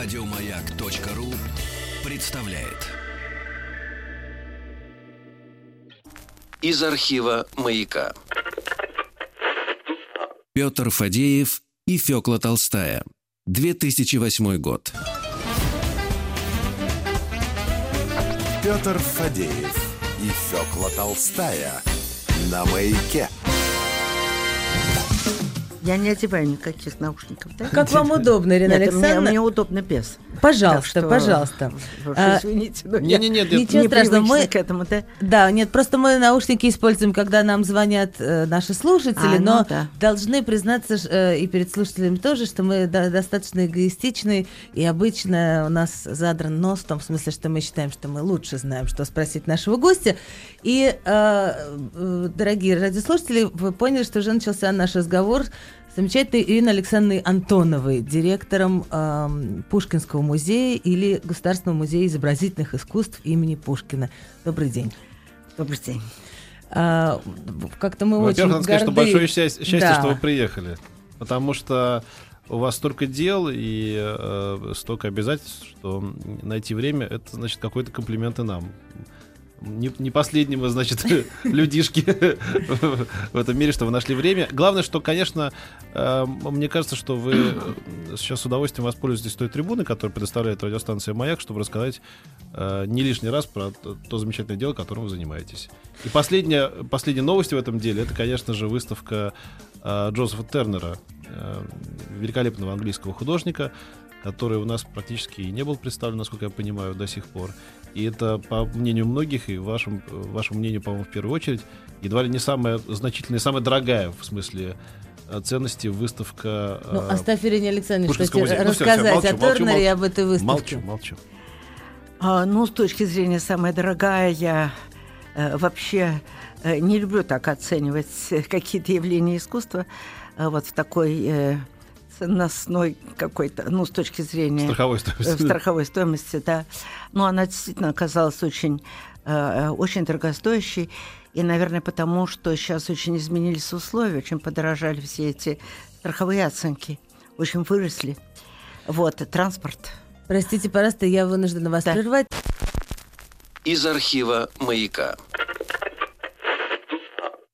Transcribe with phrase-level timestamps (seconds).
[0.00, 1.34] Радиомаяк.ру
[2.04, 2.86] представляет.
[6.62, 8.14] Из архива «Маяка».
[10.52, 13.02] Петр Фадеев и Фёкла Толстая.
[13.46, 14.92] 2008 год.
[18.62, 21.82] Петр Фадеев и Фёкла Толстая
[22.52, 23.28] на маяке.
[25.88, 27.64] Я не одеваю никаких наушников, да?
[27.70, 29.30] Как вам удобно, Ирина Нет, мне, Александровна?
[29.30, 30.18] мне удобно без.
[30.42, 31.72] Пожалуйста, Так что, пожалуйста.
[32.06, 35.04] уж А, извините, но я Не-не-не, нет, Ничего страшного, непривычна мы- к этому, да?
[35.22, 39.66] Да, нет, просто мы наушники используем, когда нам звонят э, наши слушатели, А, ну но
[39.66, 39.88] да.
[39.98, 45.70] должны признаться э, и перед слушателями тоже, что мы до- достаточно эгоистичны, и обычно у
[45.70, 49.46] нас задран нос в том смысле, что мы считаем, что мы лучше знаем, что спросить
[49.46, 50.16] нашего гостя.
[50.62, 51.52] И, э,
[51.94, 55.44] э, дорогие радиослушатели, вы поняли, что уже начался наш разговор
[55.98, 64.08] замечательной Ириной Александровной Антоновой, директором эм, Пушкинского музея или Государственного музея изобразительных искусств имени Пушкина.
[64.44, 64.92] Добрый день.
[65.56, 66.00] Добрый день.
[66.70, 67.20] А,
[67.80, 69.10] как-то мы очень Во-первых, надо сказать, что горды.
[69.10, 69.98] большое счастье, счастье, Да.
[69.98, 70.76] что вы приехали.
[71.18, 72.04] Потому что
[72.48, 78.38] у вас столько дел и э, столько обязательств, что найти время— это, значит, какой-то комплимент
[78.38, 78.70] и нам.
[79.60, 81.04] Не, не последнего, значит,
[81.44, 82.04] людишки
[83.32, 84.48] в этом мире, что вы нашли время.
[84.52, 85.52] Главное, что, конечно,
[85.94, 91.14] э, мне кажется, что вы э, сейчас с удовольствием воспользуетесь той трибуной, которую предоставляет радиостанция
[91.14, 92.00] «Маяк», чтобы рассказать
[92.52, 95.70] э, не лишний раз про то, то замечательное дело, которым вы занимаетесь.
[96.04, 99.32] И последняя, последняя новость в этом деле, это, конечно же, выставка
[99.82, 101.62] э, Джозефа Тернера, э,
[102.10, 103.72] великолепного английского художника,
[104.22, 107.50] который у нас практически и не был представлен, насколько я понимаю, до сих пор.
[107.94, 111.60] И это, по мнению многих, и вашим, э, вашему мнению, по-моему, в первую очередь,
[112.02, 114.76] едва ли не самая значительная, самая дорогая, в смысле,
[115.30, 116.80] э, ценности выставка...
[116.92, 118.64] Ну, э, оставь Ирине Александровне, что Пушкинского тебе музея.
[118.66, 120.76] Ну, всё, рассказать молчу, о молчу, Тернере и об этой выставке.
[120.76, 121.16] Молчу, молчу.
[122.20, 124.72] А, ну, с точки зрения самая дорогая, я
[125.34, 126.20] э, вообще
[126.64, 129.86] э, не люблю так оценивать э, какие-то явления искусства
[130.36, 131.56] э, вот в такой э,
[132.18, 134.64] ценностной какой-то, ну, с точки зрения...
[134.64, 135.30] Страховой э, стоимости.
[135.30, 136.64] в страховой стоимости, да.
[137.12, 138.82] Но она действительно оказалась очень,
[139.24, 140.90] э, э, очень дорогостоящей.
[141.34, 145.58] И, наверное, потому что сейчас очень изменились условия, очень подорожали все эти
[145.98, 146.98] страховые оценки,
[147.36, 148.16] очень выросли.
[148.86, 149.92] Вот, транспорт.
[150.26, 151.92] Простите, пожалуйста, я вынуждена вас Да.
[151.92, 152.26] прервать.
[153.64, 155.16] Из архива «Маяка».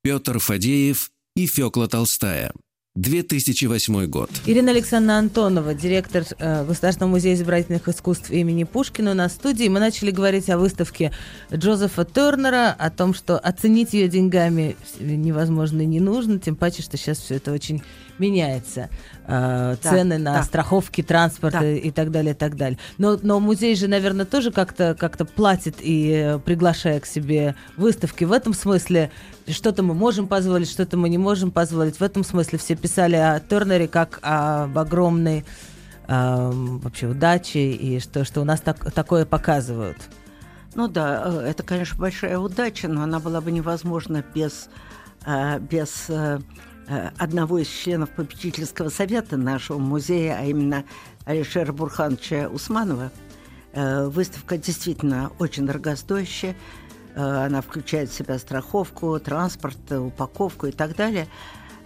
[0.03, 2.53] Петр Фадеев и Фёкла Толстая.
[2.97, 4.31] 2008 год.
[4.47, 9.67] Ирина Александровна Антонова, директор э, Государственного музея изобразительных искусств имени Пушкина в студии.
[9.67, 11.11] Мы начали говорить о выставке
[11.53, 16.97] Джозефа Тернера, о том, что оценить ее деньгами невозможно и не нужно, тем паче, что
[16.97, 17.83] сейчас все это очень
[18.19, 18.89] меняется.
[19.27, 20.43] Э, Да, цены на да.
[20.43, 21.65] страховки, транспорт Да.
[21.65, 22.79] и, так далее, и так далее.
[22.99, 28.25] Но, но музей же, наверное, тоже как-то как платит и э, приглашая к себе выставки.
[28.25, 29.11] В этом смысле
[29.49, 31.99] что-то мы можем позволить, что-то мы не можем позволить.
[31.99, 35.45] В этом смысле все писали о Тернере как об огромной
[36.09, 39.97] эм, вообще удаче и что, что у нас так, такое показывают.
[40.75, 44.69] Ну да, э, это, конечно, большая удача, но она была бы невозможна без,
[45.25, 46.39] э, без э, э,
[46.87, 50.85] одного из членов попечительского совета нашего музея, а именно
[51.25, 53.11] Алишера Бурхановича Усманова.
[53.73, 56.57] Э, Выставка действительно очень дорогостоящая.
[57.15, 61.27] Э, Она включает в себя страховку, транспорт, э, упаковку и так далее.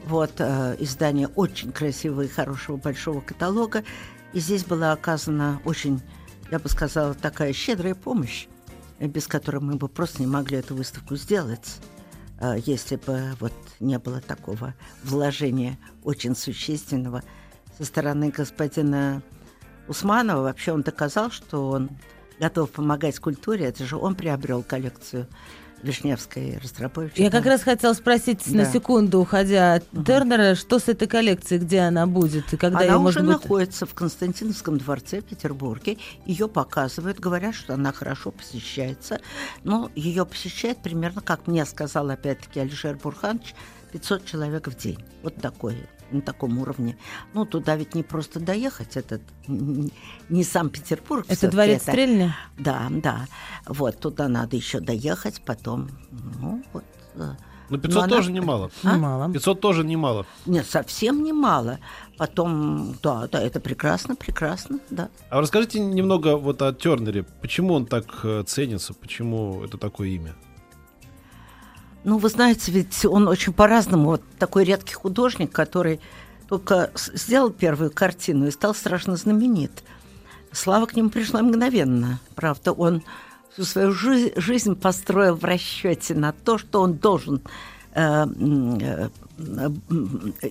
[0.04, 3.84] Вот э, издание очень красивого и хорошего большого каталога.
[4.32, 6.03] И здесь была оказана очень,
[6.50, 8.47] я бы сказала, такая щедрая помощь,
[8.98, 11.97] э, без которой мы бы просто не могли эту выставку сделать, э,
[12.65, 17.22] если бы вот не было такого вложения очень существенного
[17.78, 19.22] со стороны господина
[19.88, 20.43] Усманова.
[20.43, 21.91] Вообще он доказал, что он
[22.38, 23.66] готов помогать культуре.
[23.66, 25.27] Это же он приобрел коллекцию
[25.83, 27.22] Вишневской и Ростроповича.
[27.22, 28.72] Я как раз хотела спросить на Да.
[28.72, 32.97] секунду, уходя от Тернера, что с этой коллекцией, где она будет и когда Она ее
[32.97, 33.42] уже можно будет...
[33.42, 35.98] находится в Константиновском дворце в Петербурге.
[36.27, 39.21] Ее показывают, говорят, что она хорошо посещается.
[39.65, 43.54] Но ее посещает примерно, как мне сказал опять-таки Алишер Бурханович,
[43.92, 44.98] 500 человек в день.
[45.22, 45.77] Вот такой
[46.10, 46.97] на таком уровне.
[47.34, 51.27] Ну, туда ведь не просто доехать, это не Санкт-Петербург.
[51.28, 52.37] Это дворец это- Стрельня?
[52.59, 53.27] Да, да.
[53.66, 55.89] Вот, туда надо еще доехать, потом,
[56.41, 56.84] ну, вот.
[57.16, 57.33] э,
[57.71, 58.71] Ну, но 500 она- тоже немало.
[58.83, 58.97] А?
[58.97, 59.31] Мало.
[59.33, 60.25] 500 тоже немало.
[60.47, 61.78] Нет, совсем немало.
[62.16, 65.11] Потом, да, да, это прекрасно, прекрасно, да.
[65.28, 67.25] А расскажите немного вот о Тернере.
[67.43, 68.95] Почему он так э, ценится?
[68.95, 70.34] Почему это такое имя?
[72.09, 74.07] Ну, вы знаете, ведь он очень по-разному.
[74.07, 76.01] Вот такой редкий художник, который
[76.49, 79.84] только сделал первую картину и стал страшно знаменит.
[80.51, 82.19] слава к нему пришла мгновенно.
[82.34, 83.03] Правда, он
[83.53, 87.43] всю свою жи- жизнь построил в расчете на то, что он должен
[87.93, 89.71] э, э, э,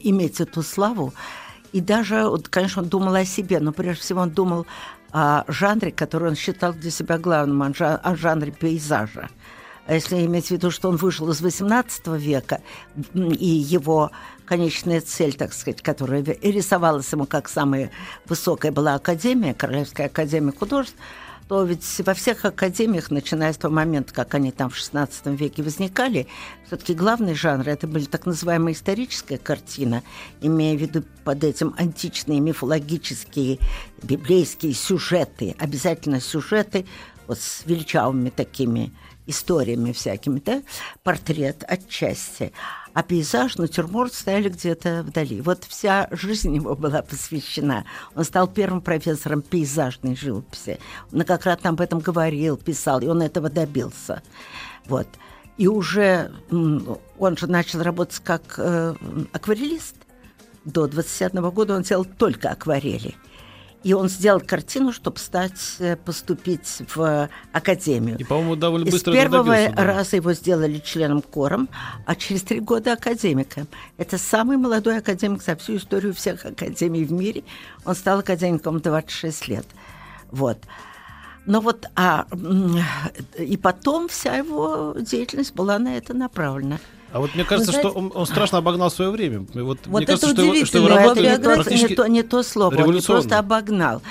[0.03, 1.11] иметь эту славу.
[1.73, 4.67] И даже, вот, конечно, он думал о себе, но прежде всего он думал
[5.11, 9.29] о жанре, который он считал для себя главным, о жанре пейзажа.
[9.87, 12.61] А если иметь в виду, что он вышел из XVIII века,
[13.13, 14.11] и его
[14.45, 17.89] конечная цель, так сказать, которая рисовалась ему как самая
[18.25, 20.97] высокая была Академия, Королевская Академия художеств,
[21.47, 25.63] то ведь во всех академиях, начиная с того момента, как они там в XVI веке
[25.63, 26.27] возникали,
[26.65, 30.03] все-таки главный жанр это были так называемая историческая картина,
[30.41, 33.59] имея в виду под этим античные, мифологические,
[34.03, 36.85] библейские сюжеты, обязательно сюжеты
[37.27, 38.91] вот с величавыми такими
[39.27, 40.63] историями всякими, да,
[41.03, 42.51] портрет отчасти.
[42.93, 45.41] А пейзаж, натюрморт стояли где-то вдали.
[45.41, 47.85] Вот вся жизнь его была посвящена.
[48.15, 50.79] Он стал первым профессором пейзажной живописи.
[51.11, 54.23] Многократно об этом говорил, писал, и он этого добился.
[54.87, 55.07] Вот.
[55.57, 56.31] И уже
[57.19, 58.95] он же начал работать как э,
[59.31, 59.95] акварелист.
[60.65, 63.15] До 21 года он делал только акварели.
[63.87, 68.17] И он сделал картину, чтобы стать, э, поступить в академию.
[68.17, 69.83] И, по-моему, довольно быстро С первого добился, да.
[69.85, 71.69] раза его сделали членом кором,
[72.05, 73.65] а через три года академиком.
[73.95, 77.45] Это самый молодой академик за всю историю всех академий в мире.
[77.85, 79.65] Он стал академиком в 26 лет.
[80.31, 80.57] Вот.
[81.45, 82.27] Но вот, а,
[83.39, 86.77] и потом вся его деятельность была на это направлена.
[87.17, 89.39] А вот мне кажется, знаете- что он, он страшно обогнал свое время.
[89.39, 91.11] Вот, Вот мне кажется, это что его, что его удивительно.
[91.11, 91.89] Это биография то, практически...
[91.89, 94.01] не, то, не то слово, он не просто обогнал.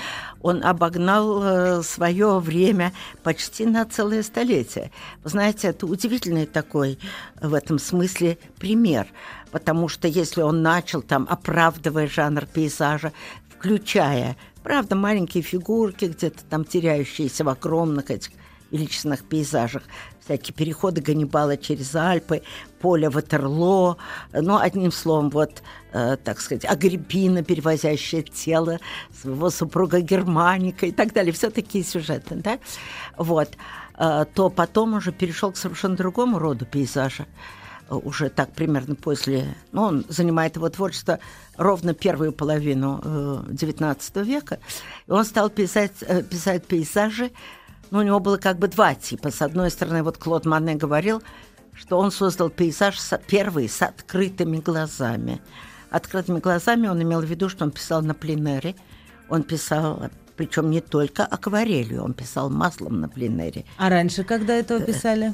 [0.41, 2.91] Он обогнал свое время
[3.23, 4.91] почти на целое столетие.
[5.23, 6.99] Вы знаете, это удивительный такой
[7.41, 9.07] в этом смысле пример.
[9.51, 13.13] Потому что если он начал там, оправдывая жанр пейзажа,
[13.57, 18.31] включая, правда, маленькие фигурки, где-то там теряющиеся в огромных этих
[18.69, 19.83] величественных пейзажах,
[20.27, 22.41] всякие переходы Ганнибала через Альпы,
[22.79, 23.97] поле Ватерлоо,
[24.33, 25.63] ну, одним словом, вот,
[25.93, 28.79] э, так сказать, Агриппина, перевозящая тело
[29.19, 32.59] своего супруга Германика и так далее, все такие сюжеты, да,
[33.17, 33.49] вот,
[33.97, 37.25] Э, то потом уже перешел к совершенно другому роду пейзажа,
[37.89, 41.19] Э, уже так примерно после, ну, он занимает его творчество
[41.57, 44.59] ровно первую половину XIX века,
[45.07, 47.31] и он стал писать, э, писать пейзажи,
[47.91, 49.31] ну, у него было как бы два типа.
[49.31, 51.21] С одной стороны, вот Клод Мане говорил,
[51.73, 52.97] что он создал пейзаж
[53.27, 55.41] первый с открытыми глазами.
[55.89, 58.75] Открытыми глазами он имел в виду, что он писал на пленере,
[59.29, 63.65] он писал, причем не только акварелью, он писал маслом на пленере.
[63.77, 65.33] А раньше, когда этого писали?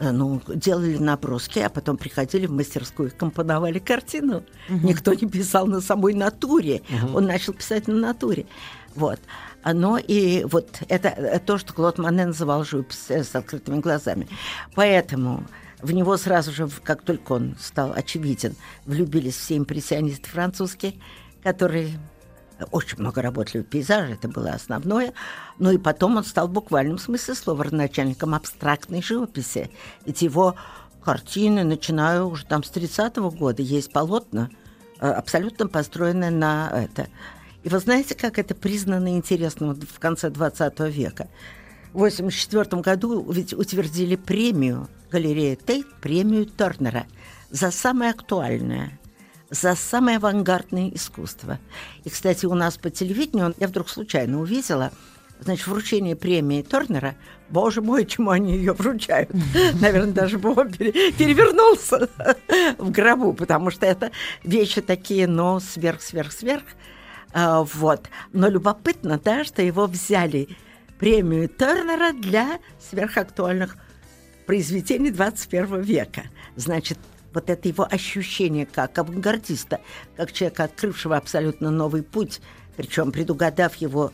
[0.00, 4.42] Э, ну, делали наброски, а потом приходили в мастерскую и компоновали картину.
[4.68, 6.82] Никто не писал на самой натуре.
[7.14, 8.46] Он начал писать на натуре.
[8.96, 9.20] Вот.
[9.64, 14.28] Оно и вот это, э, то, что Клод Мане называл живопись э, с открытыми глазами.
[14.74, 15.44] Поэтому
[15.80, 20.94] в него сразу же, как только он стал очевиден, влюбились все импрессионисты французские,
[21.42, 21.98] которые
[22.72, 25.14] очень много работали в пейзаже, это было основное.
[25.58, 29.70] Ну и потом он стал в буквальном смысле слова начальником абстрактной живописи.
[30.04, 30.56] Ведь его
[31.02, 34.50] картины, начиная уже там с 30-го года, есть полотна,
[35.00, 37.08] э, абсолютно построенные на это.
[37.64, 41.28] И вы знаете, как это признано интересно вот в конце 20 века?
[41.94, 47.06] В 1984 году ведь утвердили премию галерея Тейт, премию Тернера
[47.50, 48.98] за самое актуальное,
[49.48, 51.58] за самое авангардное искусство.
[52.04, 54.90] И, кстати, у нас по телевидению, я вдруг случайно увидела,
[55.40, 57.14] значит, вручение премии Тернера.
[57.48, 59.30] Боже мой, чему они ее вручают?
[59.80, 62.10] Наверное, даже Бог пере- перевернулся
[62.78, 64.10] в гробу, потому что это
[64.42, 66.64] вещи такие, но сверх-сверх-сверх.
[67.34, 68.08] А, вот.
[68.32, 70.48] Но любопытно, да, что его взяли
[71.00, 73.76] премию Тернера для сверхактуальных
[74.46, 76.22] произведений 21 века.
[76.54, 76.98] Значит,
[77.32, 79.80] вот это его ощущение как авангардиста,
[80.16, 82.40] как человека, открывшего абсолютно новый путь,
[82.76, 84.12] причем предугадав его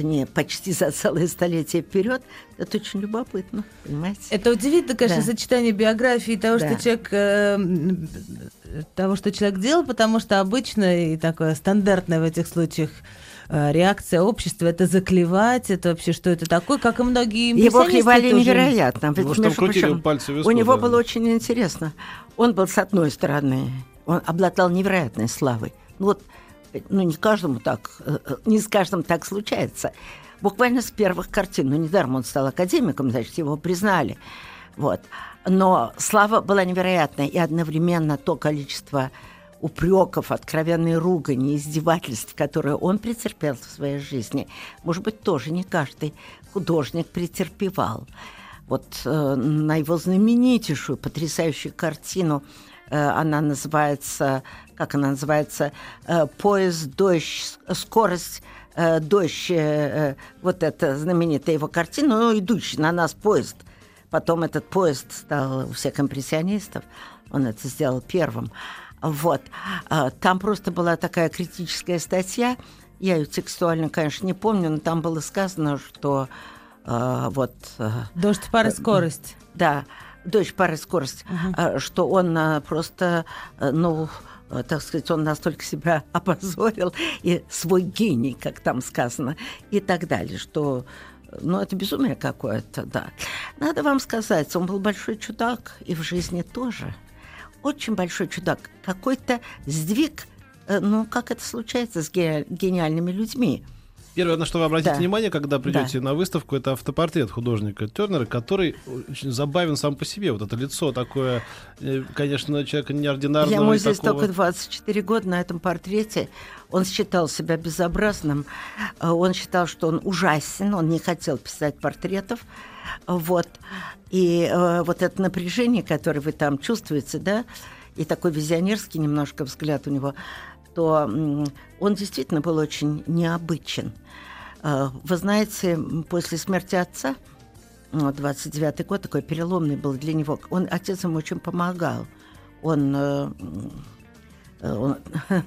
[0.00, 2.22] не почти за целое столетие вперед,
[2.56, 4.20] это очень любопытно, понимаете?
[4.30, 5.26] Это удивительно, конечно, Да.
[5.32, 6.68] сочетание биографии и того, Да.
[6.68, 8.08] что человек э, м,
[8.94, 12.90] того, что человек делал, потому что обычно и такое стандартное в этих случаях
[13.50, 18.30] э, реакция общества это заклевать, это вообще что это такое, как и многие Его клевали
[18.30, 18.42] тоже.
[18.42, 19.06] невероятно.
[19.16, 20.82] Ведь, там между прочим, пальцы в виску, у него да.
[20.82, 21.94] было очень интересно.
[22.36, 23.70] Он был, с одной стороны,
[24.04, 25.72] он обладал невероятной славой.
[25.98, 26.24] Ну вот, э,
[26.88, 29.92] ну не каждому так, э, э, не с каждым так случается.
[30.40, 31.70] Буквально с первых картин.
[31.70, 34.16] Ну, недаром он стал академиком, значит, его признали.
[34.76, 35.00] Вот.
[35.46, 39.10] Но слава была невероятная, и одновременно то количество
[39.60, 44.46] упреков, откровенной ругани, издевательств, которые он претерпел в своей жизни,
[44.84, 46.14] может быть, тоже не каждый
[46.52, 48.06] художник претерпевал.
[48.68, 52.42] Вот э, на его знаменитейшую, потрясающую картину
[52.96, 54.42] она называется,
[54.76, 55.72] как она называется,
[56.06, 58.42] э, «Поезд, дождь, скорость,
[58.74, 63.56] э, дождь», э, вот эта знаменитая его картина, ну, идущий на нас поезд.
[64.10, 66.84] Потом этот поезд стал у всех импрессионистов,
[67.30, 68.50] он это сделал первым.
[69.02, 69.42] Вот.
[70.20, 72.56] Там просто была такая критическая статья.
[73.00, 76.28] Я ее текстуально, конечно, не помню, но там было сказано, что
[76.84, 77.54] э, вот...
[77.78, 79.36] Э, Дождь, пара, скорость.
[79.54, 79.84] Да,
[80.28, 81.24] дождь, пара, скорость.
[81.28, 81.78] Uh-huh.
[81.78, 83.24] Что он э, просто,
[83.58, 84.08] э, ну,
[84.68, 89.36] так сказать, он настолько себя опозорил, и свой гений, как там сказано,
[89.70, 90.86] и так далее, что
[91.40, 93.08] ну, это безумие какое-то, да.
[93.58, 96.94] Надо вам сказать, он был большой чудак, и в жизни тоже–
[97.62, 100.26] очень большой чудак, какой-то сдвиг,
[100.66, 103.64] э, ну, как это случается с гениальными людьми.
[104.18, 104.96] Первое, на что вы обратите да.
[104.96, 106.06] внимание, когда придете да.
[106.06, 108.74] на выставку, это автопортрет художника Тернера, который
[109.08, 110.32] очень забавен сам по себе.
[110.32, 111.44] Вот это лицо такое,
[111.78, 113.54] э, конечно, человека неординарного.
[113.54, 114.22] Ему здесь такого...
[114.22, 116.28] только 24 года на этом портрете.
[116.72, 118.44] Он считал себя безобразным.
[118.98, 120.74] Э, он считал, что он ужасен.
[120.74, 122.40] Он не хотел писать портретов.
[123.06, 123.46] Вот.
[124.10, 127.44] И э, вот это напряжение, которое вы там чувствуете, да,
[127.94, 130.14] и такой визионерский немножко взгляд у него,
[130.78, 131.44] то э,
[131.80, 133.90] он действительно был очень необычен.
[134.62, 135.76] Э, вы знаете,
[136.08, 137.16] после смерти отца,
[137.90, 142.06] 29-й год такой переломный был для него, он, отец ему очень помогал.
[142.62, 143.30] Он э,
[144.60, 144.96] Э, он,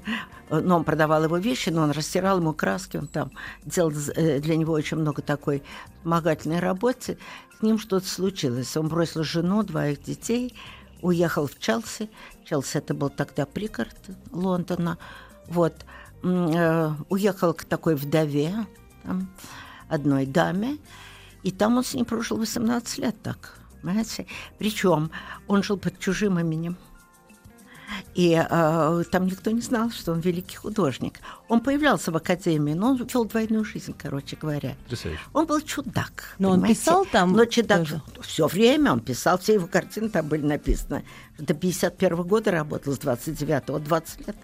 [0.49, 3.31] ну, он продавал его вещи, но он растирал ему краски, он там
[3.65, 5.63] делал для него очень много такой
[6.03, 7.17] помогательной работы.
[7.59, 8.75] С ним что-то случилось.
[8.77, 10.55] Он бросил жену, двоих детей,
[11.01, 12.09] уехал в Челси.
[12.45, 13.95] Челси это был тогда пригород
[14.31, 14.97] Лондона.
[15.47, 15.85] Вот.
[16.23, 18.53] Э, уехал к такой вдове,
[19.03, 19.29] там,
[19.89, 20.77] одной даме,
[21.43, 23.57] и там он с ней прожил 18 лет так.
[23.81, 24.27] Понимаете?
[24.59, 25.11] Причем
[25.47, 26.77] он жил под чужим именем.
[28.15, 31.19] И э, там никто не знал, что он великий художник.
[31.47, 34.75] Он появлялся в академии, но он вел двойную жизнь, короче говоря.
[34.83, 35.21] Потрясающе.
[35.33, 36.35] Он был чудак.
[36.39, 36.71] Но понимаете?
[36.71, 37.33] он писал там.
[37.33, 37.87] Но чудак
[38.21, 41.03] все время он писал, все его картины там были написаны.
[41.37, 44.35] До 51 -го года работал, с 29-го, 20 лет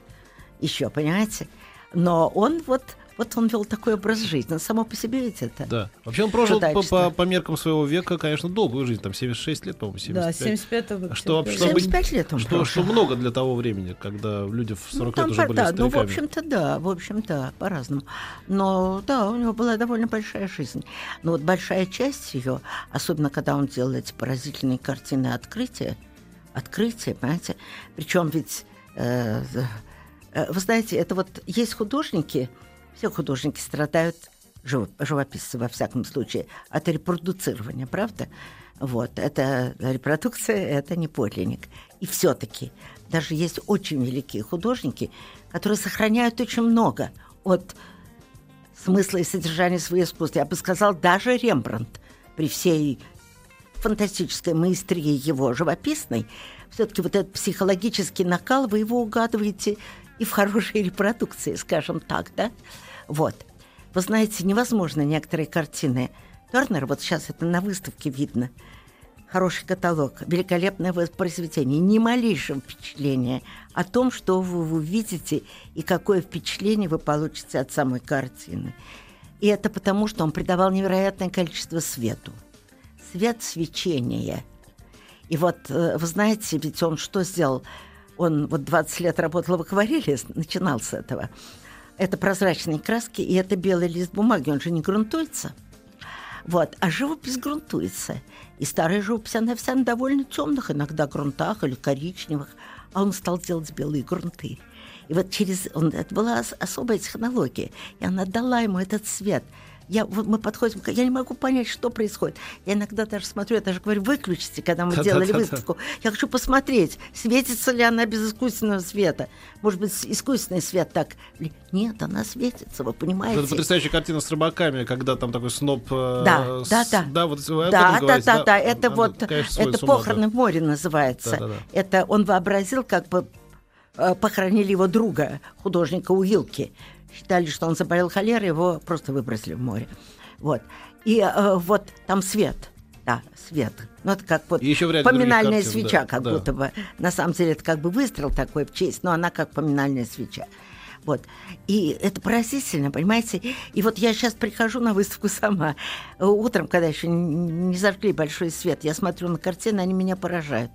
[0.59, 1.47] еще, понимаете?
[1.93, 2.83] Но он вот
[3.17, 4.57] вот он вел такой образ жизни.
[4.57, 5.65] Само по себе ведь это.
[5.65, 5.89] Да.
[6.05, 9.01] Вообще он прожил по, по, по меркам своего века, конечно, долгую жизнь.
[9.01, 10.24] Там 76 лет, по-моему, 75.
[10.24, 14.75] Да, 75 -го, что, 75 лет он что, что много для того времени, когда люди
[14.75, 15.89] в 40 ну, там, лет уже были да, стариками.
[15.89, 18.03] Ну, в общем-то, да, в общем-то, по-разному.
[18.47, 20.83] Но, да, у него была довольно большая жизнь.
[21.24, 25.97] Но вот большая часть ее, особенно когда он делал эти поразительные картины открытия,
[26.53, 27.55] открытия, понимаете,
[27.95, 29.43] причем ведь, э,
[30.33, 32.50] э, вы знаете, это вот есть художники,
[32.97, 34.15] все художники страдают,
[34.63, 38.27] живописцы во всяком случае, от репродуцирования, правда?
[38.79, 41.67] Вот, это репродукция, это не подлинник.
[41.99, 42.71] И все-таки
[43.09, 45.09] даже есть очень великие художники,
[45.51, 47.11] которые сохраняют очень много
[47.43, 47.75] от
[48.83, 50.39] смысла и содержания своего искусства.
[50.39, 51.99] Я бы сказал, даже Рембрандт
[52.35, 52.99] при всей
[53.75, 56.27] фантастической маэстрии его живописной,
[56.69, 59.77] все-таки вот этот психологический накал, вы его угадываете
[60.19, 62.51] и в хорошей репродукции, скажем так, да?
[63.07, 63.36] Вот.
[63.93, 66.12] Вы знаете, невозможно некоторые картины.
[66.51, 68.50] Тернер, вот сейчас это на выставке видно,
[69.27, 73.41] хороший каталог, великолепное произведение, ни малейшего впечатления
[73.74, 75.43] о том, что вы увидите
[75.75, 78.74] и какое впечатление вы получите от самой картины.
[79.39, 82.31] И это потому, что он придавал невероятное количество свету.
[83.12, 84.43] Свет свечения.
[85.29, 87.63] И вот, э, вы знаете, ведь он что сделал?
[88.17, 91.29] Он вот 20 лет работал в акварели, начинал с этого–
[91.97, 95.53] это прозрачные краски, и это белый лист бумаги, он же не грунтуется.
[96.45, 96.75] Вот.
[96.79, 98.21] А живопись грунтуется.
[98.59, 102.50] И старая живопись, она вся на довольно темных иногда грунтах или коричневых.
[102.93, 104.59] А он стал делать белые грунты.
[105.07, 105.67] И вот через...
[105.74, 107.71] Он, это была особая технология.
[108.00, 109.43] И она дала ему этот цвет–
[109.89, 112.38] я, мы подходим, я не могу понять, что происходит.
[112.65, 115.77] Я иногда даже смотрю, я даже говорю, выключите, когда мы делали выставку.
[116.03, 119.29] Я хочу посмотреть, светится ли она без искусственного света.
[119.62, 121.15] Может быть, искусственный свет так...
[121.72, 123.39] Нет, она светится, вы понимаете.
[123.39, 125.86] Это потрясающая картина с рыбаками, когда там такой сноп...
[125.91, 127.06] Э, да, с, да, да.
[127.10, 131.32] Да, вот, да, да, да, да, да, это вот, конечно, это «Похороны в море» называется.
[131.32, 131.53] Да, да, да.
[131.72, 133.46] Это он вообразил, как бы э,
[134.19, 136.71] похоронили его друга, художника Уилки
[137.17, 139.87] считали, что он заболел холерой, его просто выбросили в море.
[140.39, 140.61] Вот.
[141.05, 142.69] И э, вот там свет.
[143.05, 143.73] Да, свет.
[144.03, 146.31] Ну, это как вот еще поминальная картин, свеча, да, как да.
[146.33, 146.71] будто бы.
[146.99, 150.45] На самом деле это как бы выстрел такой в честь, но она как поминальная свеча.
[151.05, 151.21] Вот.
[151.67, 153.41] И это поразительно, понимаете?
[153.73, 155.77] И вот я сейчас прихожу на выставку сама.
[156.19, 160.71] Э, Утром, когда еще не зажгли большой свет, я смотрю на картины, они меня поражают.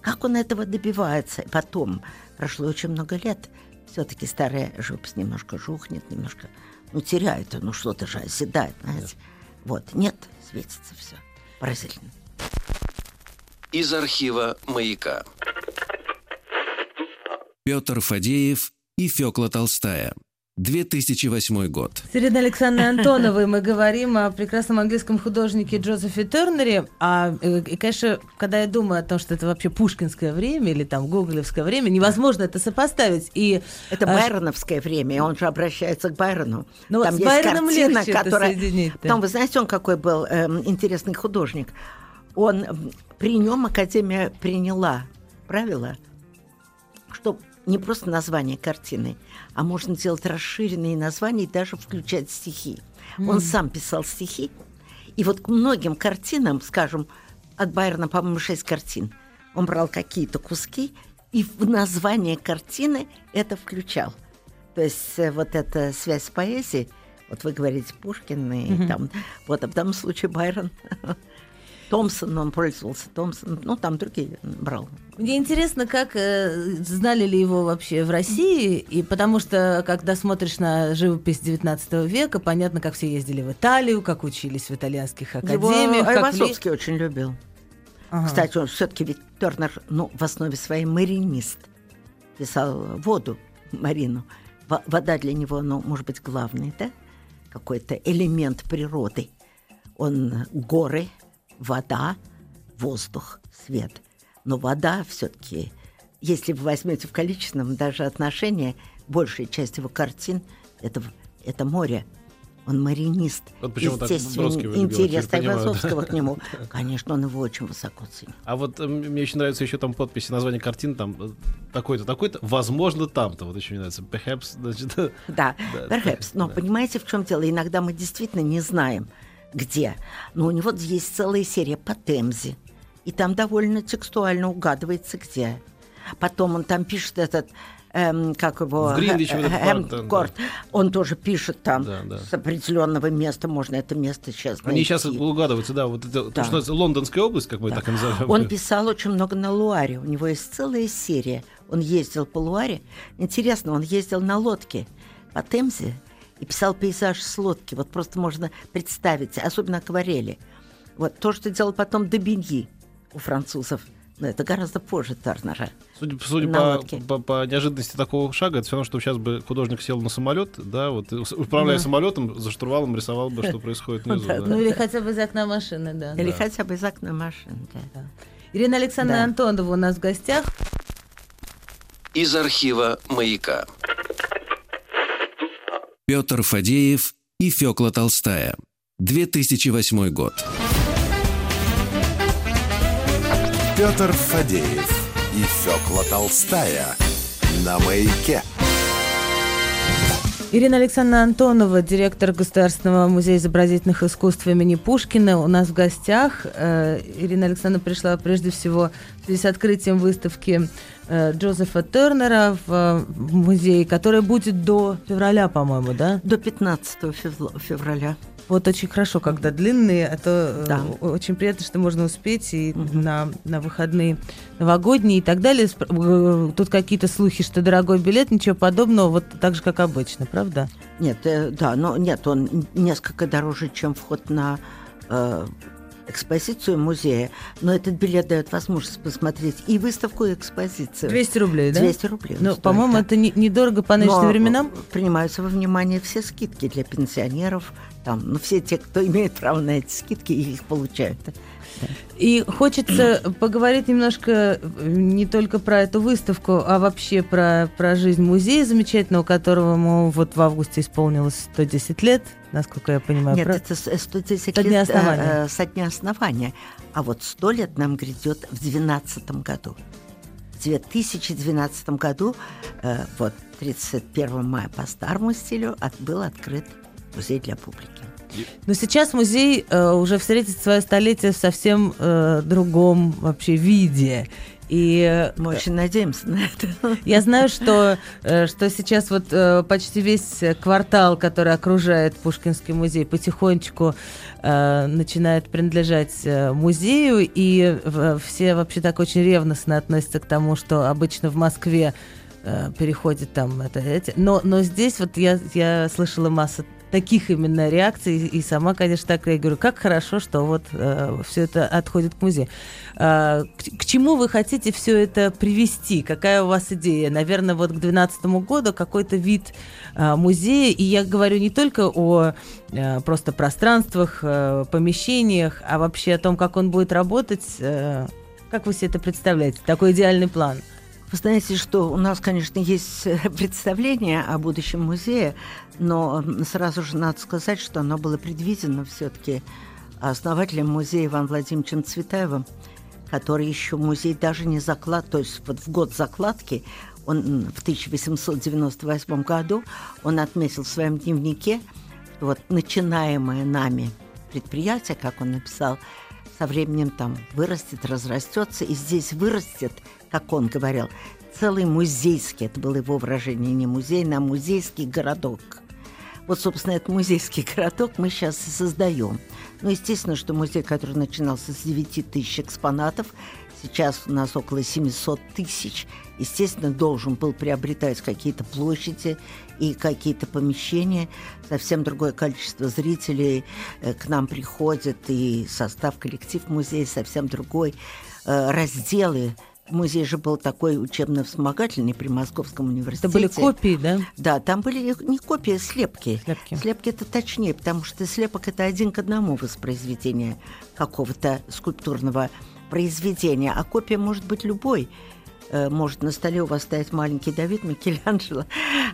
[0.00, 1.44] Как он этого добивается?
[1.50, 2.00] Потом,
[2.38, 3.50] прошло очень много лет,
[3.90, 6.48] все-таки старая живопись немножко жухнет, немножко,
[6.92, 9.16] ну, теряет, ну, что-то же оседает, знаете.
[9.64, 10.14] Вот, нет,
[10.48, 11.16] светится все.
[11.60, 12.10] Поразительно.
[13.72, 15.24] Из архива «Маяка».
[17.64, 20.14] Петр Фадеев и Фёкла Толстая.
[20.58, 22.02] 2008 год.
[22.12, 26.88] С Ириной Александровной Антоновой мы говорим о прекрасном английском художнике Джозефе Тернере.
[26.98, 30.82] А, э, и, конечно, когда я думаю о том, что это вообще пушкинское время или
[30.82, 33.30] там гоголевское время, невозможно это сопоставить.
[33.34, 36.66] И Это а, байроновское время, и он же обращается к Байрону.
[36.88, 38.52] Ну, Там с есть Байроном картина, легче это которая...
[38.52, 38.98] соединить, да.
[39.02, 41.68] Потом, вы знаете, он какой был эм, интересный художник.
[42.34, 45.04] Он при нем Академия приняла
[45.46, 45.96] правило,
[47.12, 47.38] что
[47.68, 49.16] не просто название картины,
[49.54, 52.78] а можно делать расширенные названия и даже включать стихи.
[53.18, 54.50] Он сам писал стихи,
[55.16, 57.08] и вот к многим картинам, скажем,
[57.56, 59.12] от Байрона, по-моему, шесть картин,
[59.54, 60.94] он брал какие-то куски
[61.32, 64.14] и в название картины это включал.
[64.74, 66.88] То есть э, вот эта связь с поэзией,
[67.28, 69.10] вот вы говорите Пушкин, и там,
[69.48, 70.70] вот а в данном случае Байрон,
[71.88, 74.88] Томпсон, он пользовался, Томпсон, ну там другие брал.
[75.16, 80.58] Мне интересно, как э, знали ли его вообще в России, и потому что, когда смотришь
[80.58, 85.68] на живопись XIX века, понятно, как все ездили в Италию, как учились в итальянских Его
[85.68, 86.06] академиях.
[86.06, 87.34] как ли- Айвазовский очень любил.
[88.10, 88.26] Ага.
[88.28, 91.58] Кстати, он все-таки ведь Тернер, ну, в основе своей маринист.
[92.38, 93.36] Писал воду,
[93.72, 94.24] Марину.
[94.68, 96.90] Во- Вода для него, ну, может быть, главный, да?
[97.50, 99.30] Какой-то элемент природы.
[99.96, 101.08] Он горы,
[101.58, 102.16] вода,
[102.78, 104.02] воздух, свет.
[104.44, 105.72] Но вода все-таки,
[106.20, 108.76] если вы возьмете в количественном даже отношении,
[109.08, 110.42] большая часть его картин
[110.80, 111.02] это,
[111.44, 112.04] это море.
[112.66, 113.44] Он маринист.
[113.62, 116.08] Вот почему Естественно, интерес я понимаю, Айвазовского да.
[116.08, 116.36] к нему.
[116.68, 118.34] Конечно, он его очень высоко ценит.
[118.44, 121.30] А вот э, мне очень нравится еще там подписи, название картин, там э,
[121.72, 123.46] такой-то, такой-то, возможно, там-то.
[123.46, 124.02] Вот еще мне нравится.
[124.02, 124.94] Perhaps, значит,
[125.28, 126.32] Да, Да, perhaps.
[126.34, 126.54] Но да.
[126.56, 127.48] понимаете, в чем дело?
[127.48, 129.08] Иногда мы действительно не знаем,
[129.52, 129.96] где.
[130.34, 132.56] Но у него есть целая серия по Темзе.
[133.04, 135.60] И там довольно текстуально угадывается, где.
[136.18, 137.48] Потом он там пишет этот,
[137.92, 138.94] эм, как его...
[140.08, 140.42] Парк, да.
[140.72, 142.18] Он тоже пишет там Да, да.
[142.18, 143.48] с определенного места.
[143.48, 145.18] Можно это место сейчас Они сейчас найти.
[145.18, 146.44] угадываются, да, вот это, то, Да.
[146.60, 148.30] что Лондонская область, как мы так и называем.
[148.30, 149.98] Он писал очень много на Луаре.
[149.98, 151.44] У него есть целая серия.
[151.70, 152.82] Он ездил по Луаре.
[153.18, 154.86] Интересно, он ездил на лодке
[155.32, 155.94] по Темзе
[156.40, 157.74] и писал пейзаж с лодки.
[157.74, 160.38] Вот просто можно представить, особенно акварели.
[160.96, 162.68] Вот то, что делал потом Добиньи
[163.12, 163.82] у французов.
[164.20, 165.70] Но это гораздо позже Тернера.
[165.96, 166.96] Судя, судя на по, лодке.
[167.06, 170.54] по, по неожиданности такого шага, это все равно, что сейчас бы художник сел на самолет,
[170.56, 174.26] да, вот, управляя самолетом, за штурвалом рисовал бы, что происходит внизу.
[174.26, 174.40] да.
[174.40, 176.14] Ну или хотя бы из окна машины, да.
[176.14, 177.58] Или хотя бы из окна машины.
[177.94, 178.04] да.
[178.52, 179.24] Ирина Александровна Да.
[179.24, 180.44] Антонова у нас в гостях.
[182.14, 183.66] Из архива «Маяка».
[186.08, 188.56] Петр Фадеев и Фёкла Толстая.
[188.98, 190.32] 2008 год.
[193.76, 196.96] Петр Фадеев и Фёкла Толстая
[197.62, 198.42] на маяке.
[200.50, 206.46] Ирина Александровна Антонова, директор Государственного музея изобразительных искусств имени Пушкина, у нас в гостях.
[206.54, 208.90] Э, Ирина Александровна пришла прежде всего
[209.22, 210.62] в связи с открытием выставки
[211.08, 216.18] э, Джозефа Тернера в, э, музее, которая будет до февраля, по-моему, да?
[216.24, 218.16] До 15 февла- февраля.
[218.48, 220.80] Вот очень хорошо, когда длинные, а то э, Да.
[221.00, 224.16] очень приятно, что можно успеть и на, на выходные
[224.58, 225.68] новогодние и так далее.
[225.78, 230.68] Э, Тут какие-то слухи, что дорогой билет, ничего подобного, вот так же, как обычно, правда?
[230.98, 234.58] Нет, э, да, но нет, он несколько дороже, чем вход на
[235.10, 235.46] э,
[236.08, 237.30] экспозицию музея.
[237.60, 241.10] Но этот билет дает возможность посмотреть и выставку, и экспозицию.
[241.10, 241.80] 200 рублей, да?
[241.80, 242.36] 200 рублей.
[242.40, 243.00] Ну, по-моему, да.
[243.00, 244.70] это не- недорого по нынешним временам.
[244.90, 247.72] принимаются во внимание все скидки для пенсионеров.
[248.08, 251.18] Там, ну, все те, кто имеет право на эти скидки, их получают.
[252.16, 258.22] И хочется поговорить немножко э, не только про эту выставку, а вообще про, про жизнь
[258.22, 263.36] музея замечательного, которому вот в августе исполнилось 110 лет, насколько я понимаю.
[263.36, 265.22] Нет, прав- это с- э, 110 Со дня лет э, основания.
[265.44, 266.54] э, со дня основания.
[266.94, 269.76] А вот 100 лет нам грядет в 2012 году.
[270.58, 272.34] В 2012 году,
[272.82, 276.64] э, вот 31 мая по старому стилю, был открыт
[277.14, 277.88] музей для публики.
[278.66, 284.28] Но сейчас музей э, уже встретит свое столетие в совсем э, другом вообще виде.
[284.68, 286.96] И э, мы очень надеемся на это.
[287.04, 293.04] Я знаю, что, э, что сейчас вот э, почти весь квартал, который окружает Пушкинский музей,
[293.06, 293.94] потихонечку
[294.40, 297.76] начинает принадлежать музею, и
[298.24, 301.92] все вообще так очень ревностно относятся к тому, что обычно в Москве
[302.78, 304.12] переходит там это, эти.
[304.14, 308.18] Но, но здесь вот я, я слышала массу таких именно реакций.
[308.18, 312.22] И сама, конечно, так я говорю, как хорошо, что вот э, все это отходит к
[312.22, 312.48] музею.
[312.96, 316.02] Э, к, к чему вы хотите все это привести?
[316.02, 317.10] Какая у вас идея?
[317.10, 319.54] Наверное, вот к 2012 году какой-то вид
[319.94, 320.72] э, музея.
[320.72, 322.32] И я говорю не только о
[322.72, 327.44] э, просто пространствах, э, помещениях, а вообще о том, как он будет работать.
[327.60, 328.06] Э,
[328.50, 329.58] как вы себе это представляете?
[329.66, 330.58] Такой идеальный план.
[331.10, 333.04] Вы знаете, что у нас, конечно, есть
[333.36, 335.34] представление о будущем музея,
[335.78, 339.42] но сразу же надо сказать, что оно было предвидено все-таки
[340.00, 342.44] основателем музея Иван Владимировичем Цветаевым,
[343.10, 346.62] который еще музей даже не заклад, то есть вот в год закладки,
[347.06, 349.64] он в 1898 году,
[350.02, 351.62] он отметил в своем дневнике,
[352.20, 353.90] вот начинаемое нами
[354.30, 355.78] предприятие, как он написал,
[356.38, 359.72] со временем там вырастет, разрастется, и здесь вырастет,
[360.10, 360.88] как он говорил,
[361.38, 365.40] целый музейский, это было его выражение, не музей, а музейский городок–
[366.28, 369.18] вот, собственно, этот музейский городок мы сейчас и создаем.
[369.62, 373.06] Ну, естественно, что музей, который начинался с 9 тысяч экспонатов,
[373.62, 375.86] сейчас у нас около 700 тысяч,
[376.18, 379.16] естественно, должен был приобретать какие-то площади
[379.58, 381.08] и какие-то помещения.
[381.48, 383.42] Совсем другое количество зрителей
[383.80, 387.74] э, к нам приходит, и состав, коллектив музея совсем другой.
[388.26, 389.34] Э, разделы
[389.70, 393.08] Музей же был такой учебно-вспомогательный при Московском университете.
[393.08, 393.98] Это были копии, да?
[394.16, 396.20] Да, там были не копии, а слепки.
[396.24, 396.54] Слепки.
[396.54, 400.36] Слепки это точнее, потому что слепок это один к одному воспроизведение
[400.74, 402.30] какого-то скульптурного
[402.70, 404.88] произведения, а копия может быть любой.
[405.50, 408.44] Э, может на столе у вас стоять маленький Давид Микеланджело,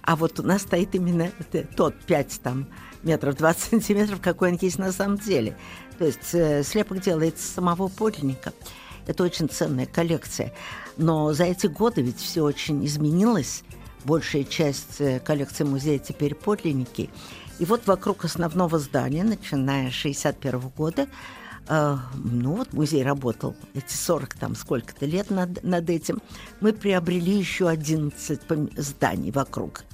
[0.02, 1.30] а вот у нас стоит именно
[1.76, 2.66] тот 5 там,
[3.02, 5.56] метров 20 сантиметров, какой он есть на самом деле.
[5.98, 8.52] То есть э, слепок делается самого подлинника.
[9.06, 10.52] Это очень ценная коллекция.
[10.96, 13.62] Но за эти годы ведь все очень изменилось.
[14.04, 17.10] Большая часть э, коллекции музея теперь подлинники.
[17.58, 21.08] И вот вокруг основного здания, начиная с 1961 года,
[21.68, 26.20] э, ну вот музей работал эти 40 там сколько-то лет над, над этим,
[26.60, 28.40] мы приобрели еще 11
[28.76, 29.84] зданий вокруг.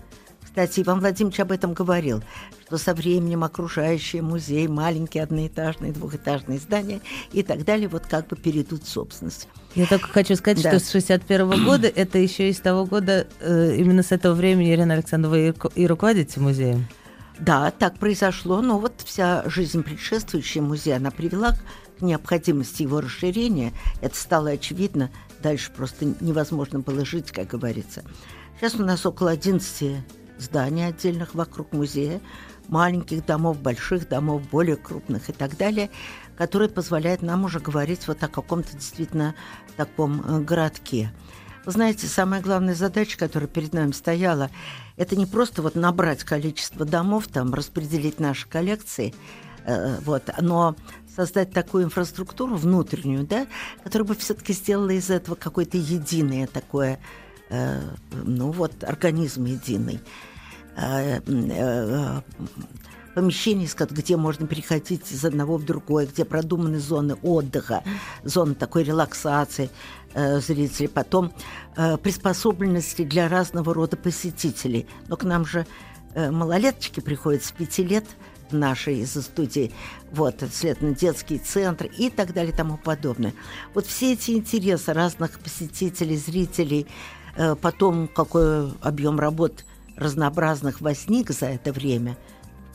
[0.50, 2.22] Кстати, Иван Владимирович об этом говорил,
[2.66, 7.00] что со временем окружающий музей, маленькие одноэтажные, двухэтажные здания
[7.32, 9.48] и так далее, вот как бы перейдут в собственность.
[9.76, 10.70] Я только хочу сказать, да.
[10.70, 14.94] что с 61 года, это еще из того года, э, именно с этого времени, Ирина
[14.94, 16.86] Александровна, вы и руководите музеем.
[17.38, 23.72] Да, так произошло, но вот вся жизнь предшествующая музея, она привела к необходимости его расширения.
[24.00, 25.10] Это стало очевидно.
[25.42, 28.02] Дальше просто невозможно было жить, как говорится.
[28.58, 30.02] Сейчас у нас около 11
[30.40, 32.20] зданий отдельных вокруг музея,
[32.68, 35.90] маленьких домов, больших домов, более крупных и так далее,
[36.36, 39.34] которые позволяют нам уже говорить вот о каком-то действительно
[39.76, 41.12] таком э, городке.
[41.66, 44.50] Вы знаете, самая главная задача, которая перед нами стояла,
[44.96, 49.14] это не просто вот набрать количество домов, там, распределить наши коллекции,
[49.64, 50.74] э, вот, но
[51.14, 53.46] создать такую инфраструктуру внутреннюю, да,
[53.84, 56.98] которая бы все-таки сделала из этого какое-то единое такое,
[57.50, 60.00] ну вот, организм единый.
[60.76, 62.20] Э, э,
[63.14, 67.82] помещений, где можно переходить из одного в другое, где продуманы зоны отдыха,
[68.24, 69.68] зоны такой релаксации
[70.14, 71.32] э, зрителей, потом
[71.76, 74.86] э, приспособленности для разного рода посетителей.
[75.08, 75.66] Но к нам же
[76.14, 78.04] э, малолеточки приходят с пяти лет
[78.52, 79.72] нашей из студии,
[80.12, 83.34] вот, следовательно, детский центр и так далее и тому подобное.
[83.74, 87.19] Вот все эти интересы разных посетителей, зрителей, э,
[87.60, 89.64] потом какой объем работ–
[90.00, 92.16] разнообразных возник за это время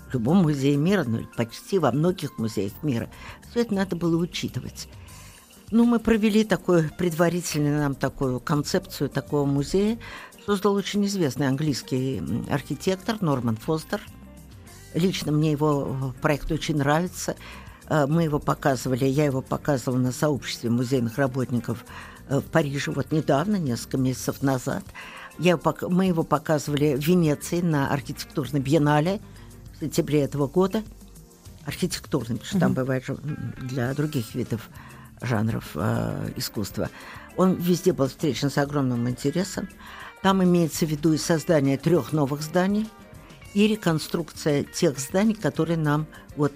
[0.08, 3.10] в любом музее мира, ну почти во многих музеях мира,
[3.50, 4.88] все это надо было учитывать.
[5.72, 9.98] Ну, мы провели такую предварительную нам такую концепцию такого музея.
[10.46, 14.00] Создал очень известный английский архитектор Норман Фостер.
[14.94, 17.36] Лично мне его проект очень нравится.
[17.90, 23.12] Э, мы его показывали, я его показывала на сообществе музейных работников э, в Париже вот
[23.12, 24.84] недавно, несколько месяцев назад.
[25.38, 29.20] Я, мы его показывали в Венеции на архитектурной биеннале
[29.76, 30.84] в сентябре этого года.
[31.66, 32.60] Архитектурный, потому что mm-hmm.
[32.60, 34.70] там бывает же для других видов
[35.22, 36.90] жанров э, искусства.
[37.38, 39.68] Он везде был встречен с огромным интересом.
[40.22, 42.88] Там имеется в виду и создание трех новых зданий
[43.54, 46.54] и реконструкция тех зданий, которые нам вот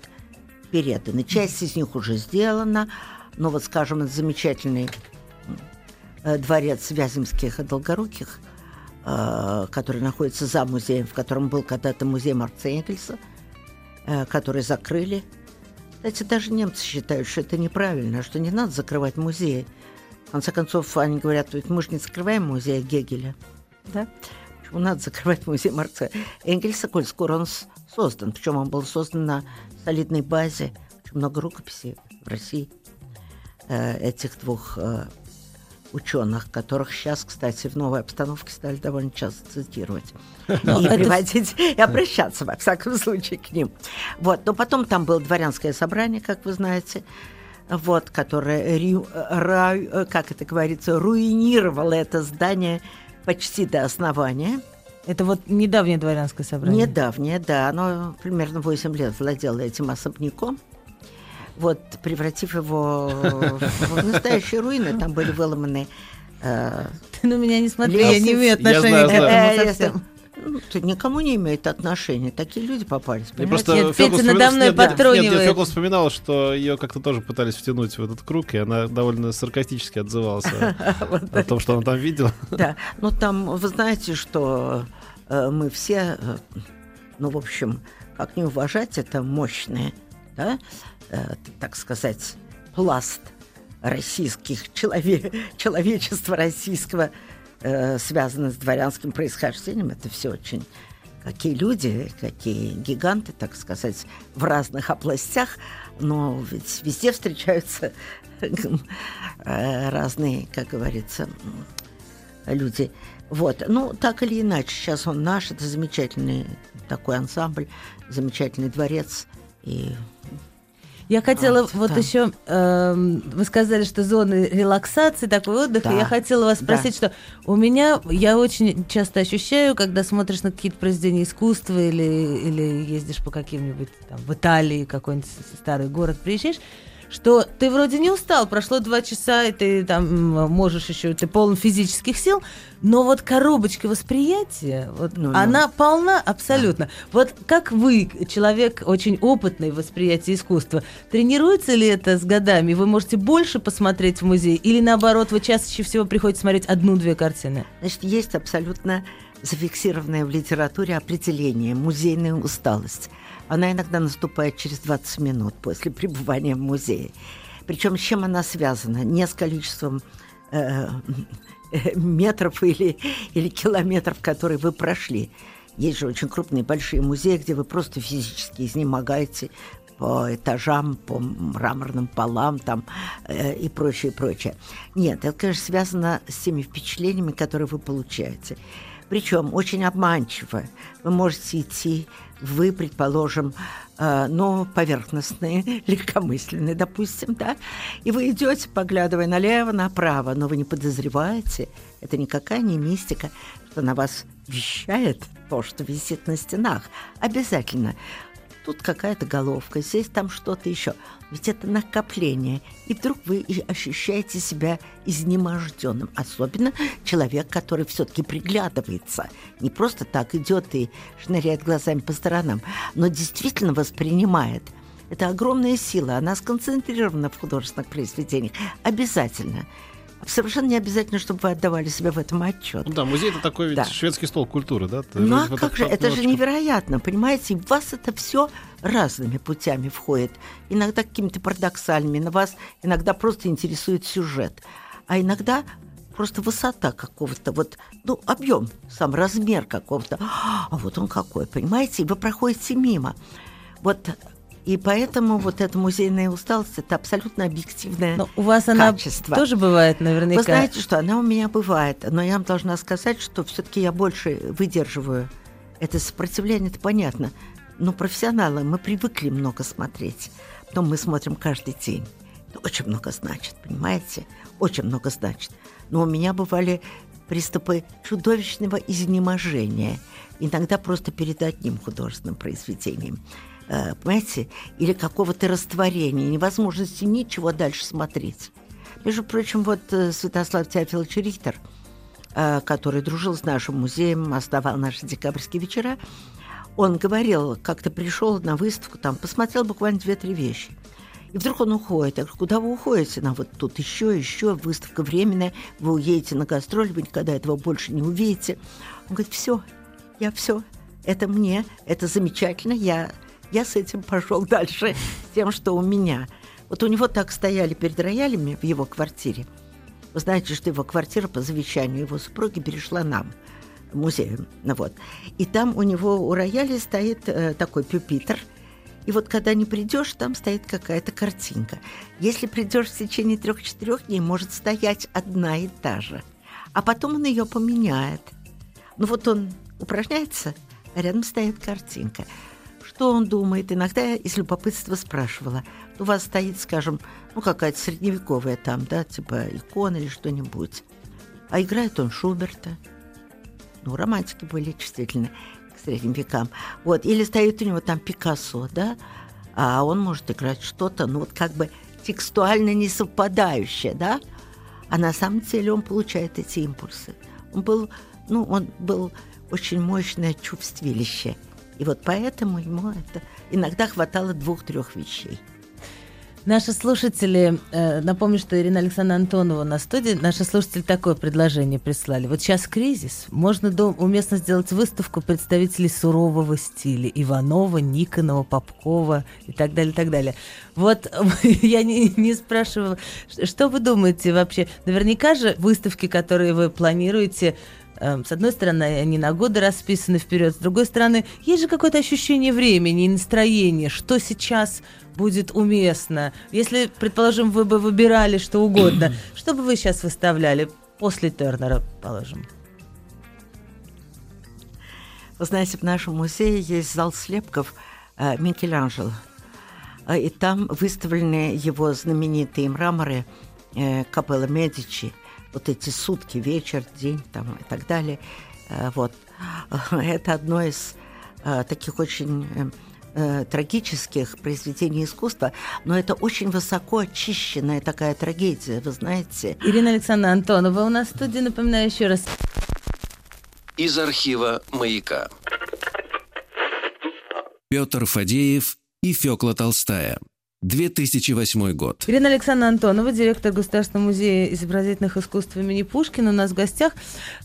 [0.71, 1.23] переданы.
[1.23, 2.89] Часть из них уже сделана,
[3.37, 4.89] но вот, скажем, замечательный э,
[6.23, 8.39] дворец Вяземских и Долгоруких,
[9.05, 13.17] э, который находится за музеем, в котором был когда-то музей Маркса Энгельса,
[14.05, 15.23] э, который закрыли.
[15.95, 19.65] Кстати, даже немцы считают, что это неправильно, что не надо закрывать музеи.
[20.27, 23.35] В конце концов, они говорят, ведь мы же не закрываем музей Гегеля.
[23.93, 24.07] Да?
[24.59, 26.11] Почему надо закрывать музей Маркса
[26.43, 27.47] Энгельса, коль скоро он
[27.93, 28.31] создан?
[28.31, 29.43] Причем он был создан на
[29.83, 30.71] солидной базе.
[31.03, 32.69] Очень много рукописей в России
[33.67, 35.07] э, этих двух э,
[35.91, 40.13] ученых, которых сейчас, кстати, в новой обстановке стали довольно часто цитировать.
[40.47, 43.71] И приводить, и обращаться, во всяком случае, к ним.
[44.19, 44.41] Вот.
[44.45, 47.03] Но потом там было дворянское собрание, как вы знаете,
[47.69, 52.81] вот, которое, рю, ра, как это говорится, руинировало это здание
[53.25, 54.61] почти до основания.
[55.05, 56.87] Это вот недавнее дворянское собрание?
[56.87, 57.69] Недавнее, да.
[57.69, 60.59] Оно примерно 8 лет владело этим особняком.
[61.59, 65.87] Вот, превратив его в настоящие руины, там были выломаны
[66.41, 66.87] э,
[67.19, 70.03] Ты на меня не смотри, я не имею отношения к этому совсем.
[70.45, 72.31] Ну, никому не имеет отношения.
[72.31, 73.27] Такие люди попались.
[73.27, 75.31] Просто нет, Фёкла Петя надо мной подтрунивает.
[75.33, 79.33] Нет, Фёкла вспоминала, что ее как-то тоже пытались втянуть в этот круг, и она довольно
[79.33, 82.31] саркастически отзывалась о том, что она там видела.
[82.51, 84.85] Да, ну там, вы знаете, что
[85.27, 86.37] э, мы все, э,
[87.19, 87.81] ну, в общем,
[88.15, 89.91] как не уважать это мощное,
[90.37, 90.57] да,
[91.09, 92.35] э, так сказать,
[92.75, 93.21] пласт
[93.81, 97.11] российских, челове, человечества российского,
[97.61, 99.89] э, связаны с дворянским происхождением.
[99.89, 100.65] Это все очень
[101.23, 105.57] какие люди, какие гиганты, так сказать, в разных областях,
[105.99, 107.91] но ведь везде встречаются
[108.41, 111.29] э, разные, как говорится,
[112.45, 112.91] люди.
[113.29, 116.47] Вот, ну, так или иначе, сейчас он наш, это замечательный
[116.87, 117.67] такой ансамбль,
[118.09, 119.27] замечательный дворец,
[119.61, 119.91] и
[121.09, 121.97] я хотела вот, вот да.
[121.97, 125.91] еще, э, вы сказали, что зоны релаксации, такой отдых, да.
[125.91, 127.09] и я хотела вас спросить, да.
[127.09, 127.15] что
[127.51, 133.23] у меня, я очень часто ощущаю, когда смотришь на какие-то произведения искусства или, или ездишь
[133.23, 135.27] по каким-нибудь, там, в Италии, какой-нибудь
[135.59, 136.59] старый город приезжаешь,
[137.09, 141.55] что ты вроде не устал, прошло два часа, и ты там можешь еще, ты полон
[141.55, 142.41] физических сил,
[142.81, 145.73] но вот коробочка восприятия, вот ну, она ну.
[145.75, 146.85] полна абсолютно.
[146.85, 146.91] Да.
[147.11, 152.73] Вот как вы, человек очень опытный в восприятии искусства, тренируется ли это с годами?
[152.73, 157.65] Вы можете больше посмотреть в музей или наоборот, вы чаще всего приходите смотреть одну-две картины?
[157.81, 159.03] Значит, есть абсолютно
[159.41, 163.09] зафиксированное в литературе определение музейная усталость.
[163.49, 167.11] Она иногда наступает через 20 минут после пребывания в музее.
[167.65, 169.03] Причем с чем она связана?
[169.03, 170.01] Не с количеством
[170.51, 170.87] э,
[171.95, 172.97] метров или,
[173.33, 175.31] или километров, которые вы прошли.
[175.77, 179.49] Есть же очень крупные большие музеи, где вы просто физически изнемогаете
[179.97, 182.85] по этажам, по мраморным полам там,
[183.25, 184.55] э, и прочее, прочее.
[184.95, 188.57] Нет, это, конечно, связано с теми впечатлениями, которые вы получаете.
[189.09, 190.63] Причем очень обманчиво.
[191.03, 192.07] Вы можете идти
[192.41, 193.53] вы, предположим,
[193.97, 197.57] э, ну, поверхностные, легкомысленные, допустим, да,
[198.03, 201.67] и вы идете, поглядывая налево, направо, но вы не подозреваете,
[202.01, 203.29] это никакая не мистика,
[203.71, 206.89] что на вас вещает то, что висит на стенах.
[207.19, 207.95] Обязательно
[208.65, 210.93] тут какая-то головка, здесь там что-то еще.
[211.31, 212.61] Ведь это накопление.
[212.87, 216.09] И вдруг вы ощущаете себя изнеможденным.
[216.15, 219.29] Особенно человек, который все-таки приглядывается.
[219.59, 220.89] Не просто так идет и
[221.23, 222.61] шныряет глазами по сторонам,
[222.95, 224.63] но действительно воспринимает.
[225.09, 228.53] Это огромная сила, она сконцентрирована в художественных произведениях.
[228.83, 229.65] Обязательно.
[230.25, 232.87] Совершенно не обязательно, чтобы вы отдавали себе в этом отчет.
[232.87, 233.85] Ну да, музей это такой ведь да.
[233.85, 235.01] шведский стол культуры, да?
[235.01, 237.55] Ты ну а как же, это же невероятно, понимаете?
[237.55, 238.49] В вас это все
[238.81, 240.31] разными путями входит.
[240.69, 244.61] Иногда какими-то парадоксальными, на вас иногда просто интересует сюжет,
[245.07, 245.63] а иногда
[246.15, 250.17] просто высота какого-то, вот, ну, объем, сам размер какого-то.
[250.19, 252.03] А вот он какой, понимаете?
[252.03, 253.15] И вы проходите мимо.
[253.81, 254.09] Вот
[254.69, 259.33] и поэтому вот эта музейная усталость это абсолютно объективное но у вас качество.
[259.33, 260.41] она тоже бывает наверняка.
[260.41, 263.91] Вы знаете, что она у меня бывает, но я вам должна сказать, что все-таки я
[263.91, 265.27] больше выдерживаю
[265.79, 267.31] это сопротивление, это понятно.
[267.79, 270.29] Но профессионалы, мы привыкли много смотреть.
[270.67, 272.05] Потом мы смотрим каждый день.
[272.49, 274.27] Это очень много значит, понимаете?
[274.59, 275.51] Очень много значит.
[275.89, 276.79] Но у меня бывали
[277.27, 279.99] приступы чудовищного изнеможения.
[280.39, 283.19] Иногда просто перед одним художественным произведением.
[283.69, 288.51] Э, понимаете, или какого-то растворения, невозможности ничего дальше смотреть.
[289.05, 291.55] Между прочим, вот э, Святослав Теофилович Рихтер,
[292.33, 295.99] э, который дружил с нашим музеем, основал наши декабрьские вечера,
[296.77, 300.71] он говорил, как-то пришел на выставку, там, посмотрел буквально две-три вещи.
[301.31, 302.17] И вдруг он уходит.
[302.17, 303.21] Я говорю, куда вы уходите?
[303.21, 307.93] На вот тут еще, еще, выставка временная, вы уедете на гастроль, вы никогда этого больше
[307.93, 308.57] не увидите.
[309.09, 309.61] Он говорит, все,
[310.19, 310.63] я все,
[311.03, 313.11] это мне, это замечательно, я,
[313.51, 314.95] я с этим пошел дальше,
[315.35, 316.27] тем, что у меня.
[316.69, 319.45] Вот у него так стояли перед роялями в его квартире.
[320.13, 323.31] Вы знаете, что его квартира по завещанию его супруги перешла нам,
[323.93, 324.45] музею.
[324.63, 324.93] Ну, вот.
[325.37, 328.39] И там у него у рояля стоит э, такой пюпитр–
[329.09, 331.79] и вот когда не придешь, там стоит какая-то картинка.
[332.19, 336.21] Если придешь в течение трех-четырех дней, может стоять одна и та же.
[336.73, 338.21] А потом он ее поменяет.
[338.97, 340.53] Ну вот он упражняется,
[340.93, 342.25] а рядом стоит картинка.
[342.99, 343.71] Что он думает?
[343.71, 345.63] Иногда я из любопытства спрашивала.
[345.99, 346.99] У вас стоит, скажем,
[347.33, 350.83] ну какая-то средневековая там, да, типа икона или что-нибудь.
[351.49, 352.71] А играет он Шуберта.
[353.85, 355.31] Ну, романтики были чувствительны
[355.81, 356.49] средним векам.
[356.83, 357.05] Вот.
[357.05, 358.97] Или стоит у него там Пикассо, да,
[359.55, 361.69] а он может играть что-то, ну вот как бы
[362.03, 364.19] текстуально не совпадающее, да,
[364.89, 367.15] а на самом деле он получает эти импульсы.
[367.53, 367.89] Он был,
[368.27, 369.13] ну, он был
[369.51, 371.37] очень мощное чувствилище.
[371.79, 375.39] И вот поэтому ему это иногда хватало двух-трех вещей.
[376.45, 382.27] Наши слушатели, э, напомню, что Ирина Александровна Антонова на студии, наши слушатели такое предложение прислали.
[382.27, 387.11] Вот сейчас кризис, можно дом, уместно сделать выставку представителей сурового стиля.
[387.13, 390.33] Иванова, Никонова, Попкова и так далее, и так далее.
[390.75, 391.11] Вот
[391.43, 392.97] я не, не спрашивала,
[393.43, 394.67] что вы думаете вообще?
[394.85, 397.57] Наверняка же выставки, которые вы планируете,
[397.99, 401.97] Эм, с одной стороны, они на годы расписаны вперед, с другой стороны, есть же какое-то
[401.97, 404.81] ощущение времени и настроения, что сейчас
[405.15, 406.31] будет уместно.
[406.51, 412.47] Если, предположим, вы бы выбирали что угодно, что бы вы сейчас выставляли после Тернера, положим?
[415.37, 417.73] Вы знаете, в нашем музее есть зал слепков
[418.17, 419.11] э, Микеланджело.
[420.07, 423.25] Э, и там выставлены его знаменитые мраморы
[423.75, 425.11] э, Капелла Медичи–
[425.53, 428.19] вот эти сутки, вечер, день там, и так далее.
[428.69, 429.13] Э, вот.
[429.91, 430.95] Это одно из
[431.43, 432.71] э, таких очень
[433.15, 435.51] э, трагических произведений искусства,
[435.85, 439.57] но это очень высоко очищенная такая трагедия, вы знаете.
[439.63, 442.25] Ирина Александровна Антонова у нас в студии, напоминаю еще раз.
[443.77, 445.29] Из архива «Маяка».
[447.69, 450.19] Петр Фадеев и Фёкла Толстая.
[450.61, 452.03] 2008 год.
[452.07, 456.93] Ирина Александровна Антонова, директор Государственного музея изобразительных искусств имени Пушкина, у нас в гостях.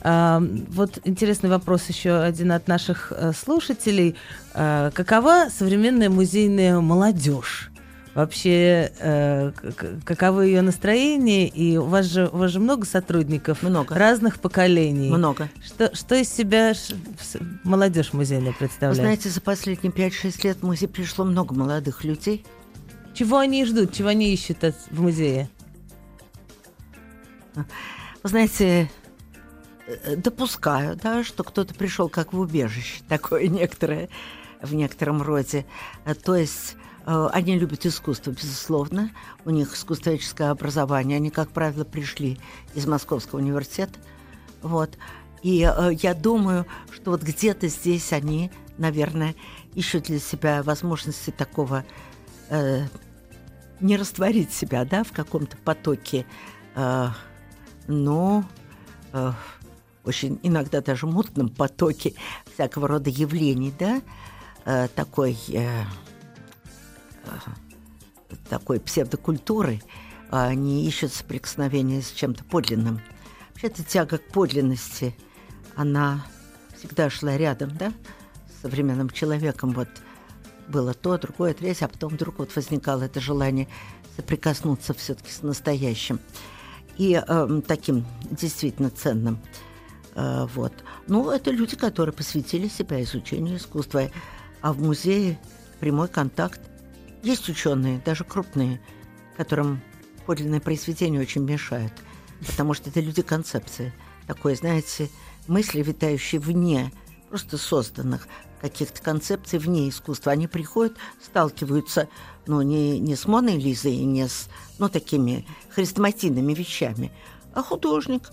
[0.01, 4.17] А, вот интересный вопрос еще один от наших э, слушателей.
[4.53, 7.71] А, какова современная музейная молодежь?
[8.15, 9.53] Вообще, э,
[10.05, 11.49] каковы ее настроения?
[11.49, 13.95] И у вас же, у вас же много сотрудников много.
[13.95, 15.11] разных поколений.
[15.11, 15.49] Много.
[15.65, 16.75] Что, что из себя
[17.65, 18.99] молодежь музейная представляет?
[18.99, 22.45] Вы знаете, за последние 5-6 лет в музей пришло много молодых людей.
[23.15, 24.59] Чего они ждут, чего они ищут
[24.91, 25.49] в музее?
[27.55, 28.91] Вы знаете,
[29.87, 34.09] э, допускаю, да, что кто-то пришел как в убежище, такое некоторое
[34.61, 35.65] в некотором роде.
[36.05, 36.75] Э, то есть
[37.07, 39.13] э, они любят искусство, безусловно.
[39.45, 41.17] У них искусствоведческое образование.
[41.17, 42.41] Они, как правило, пришли
[42.75, 44.01] из Московского университета.
[44.61, 44.99] Вот.
[45.43, 49.35] И я думаю, что вот где-то здесь они, наверное,
[49.75, 51.85] ищут для себя возможности такого
[53.81, 56.27] не растворить себя, да, в каком-то потоке,
[56.75, 57.09] э,
[57.87, 58.45] но
[59.13, 59.33] э,
[60.05, 62.15] очень иногда даже мутном потоке
[62.53, 64.03] всякого рода явлений, да,
[64.65, 65.85] э, такой, э,
[67.25, 69.83] э, такой псевдокультуры,
[70.31, 73.01] они ищут соприкосновения с чем-то подлинным.
[73.51, 75.17] Вообще эта тяга к подлинности,
[75.77, 76.25] она
[76.77, 77.93] всегда шла рядом, да,
[78.49, 79.89] с современным человеком, вот,
[80.69, 83.69] было то, другое, третье, а потом вдруг вот возникало это желание
[84.17, 86.21] соприкоснуться все-таки с настоящим.
[86.97, 89.41] И э, таким действительно ценным.
[90.15, 90.73] Э, вот.
[91.09, 94.11] Ну, это люди, которые посвятили себя изучению искусства.
[94.61, 95.39] А в музее
[95.81, 96.61] прямой контакт.
[97.23, 98.81] Есть ученые, даже крупные,
[99.37, 99.83] которым
[100.27, 101.93] подлинное произведение очень мешает.
[102.47, 103.93] Потому что это люди концепции.
[104.27, 105.11] Такой, знаете,
[105.47, 106.93] мысли, витающие вне
[107.29, 108.29] просто созданных
[108.65, 110.33] каких-то концепций вне искусства.
[110.33, 112.09] Они приходят, сталкиваются,
[112.47, 114.49] ну, не, не с Моной Лизой, не с,
[114.79, 117.13] ну, такими хрестоматийными вещами,
[117.53, 118.31] а художник